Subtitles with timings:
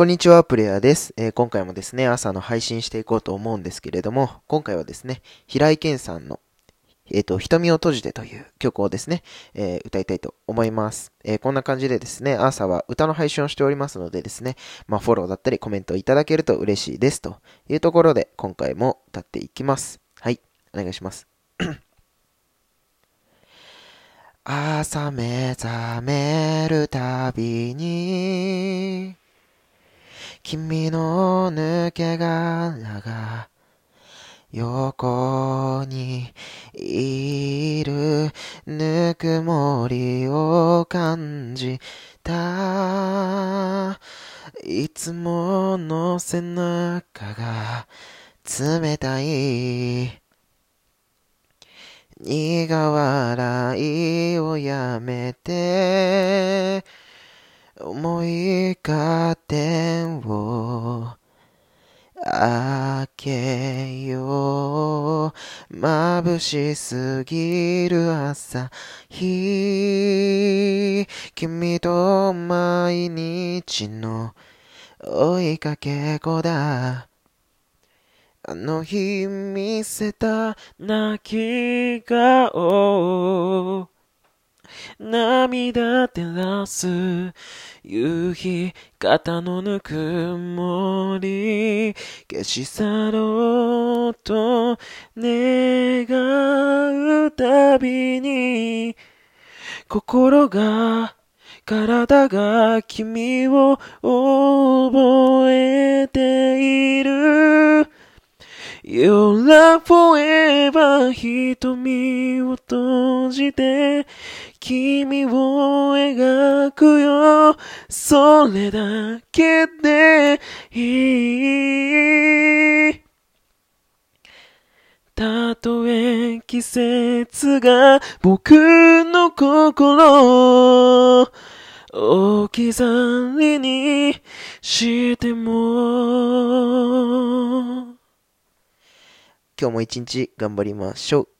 [0.00, 6.40] こんにちは、プレイヤーです、えー、今回もですね、朝の配信していこうと思うんですけれども、今回はですね、平井堅さんの、
[7.10, 11.12] えっ、ー、と、瞳を閉じてという曲をですね、えー、歌いたいと思います。
[11.22, 17.36] えこんな感じでですね、朝は歌の配信をしておりますのでですね、まあ、フォローだったりコメントいただけると嬉しいですと
[17.68, 20.00] いうところで、今回も歌っていきます。
[20.18, 20.40] はい、
[20.72, 21.26] お願いします。
[24.44, 29.19] 朝目覚めるたびに
[30.42, 33.48] 君の抜け殻が
[34.52, 36.32] 横に
[36.72, 38.30] いる
[38.66, 41.78] ぬくもりを感じ
[42.22, 44.00] た。
[44.64, 47.86] いつもの背中が
[48.80, 50.20] 冷たい。
[52.18, 56.84] 苦笑いをやめて、
[57.82, 61.16] 思いカーテンを
[62.22, 65.74] 開けよう。
[65.74, 68.70] 眩しすぎる朝
[69.08, 71.06] 日。
[71.34, 74.34] 君と毎日の
[75.02, 77.08] 追いかけ子だ。
[78.42, 83.88] あの日見せた泣き顔
[85.02, 87.32] 涙照らす
[87.82, 91.94] 夕日肩のぬくもり
[92.30, 94.76] 消し去ろうと
[95.16, 96.04] 願
[97.24, 98.94] うたびに
[99.88, 101.16] 心が
[101.64, 107.88] 体が君を覚えている。
[108.82, 114.06] Your love forever 瞳を閉じて
[114.60, 117.56] 君を描くよ。
[117.88, 120.38] それだけで
[120.70, 121.90] い
[122.90, 123.00] い。
[125.14, 128.52] たとえ季節が僕
[129.04, 131.28] の心を
[131.92, 132.84] 置き去
[133.38, 134.14] りに
[134.60, 135.50] しても。
[139.60, 141.39] 今日も一日頑張りましょう。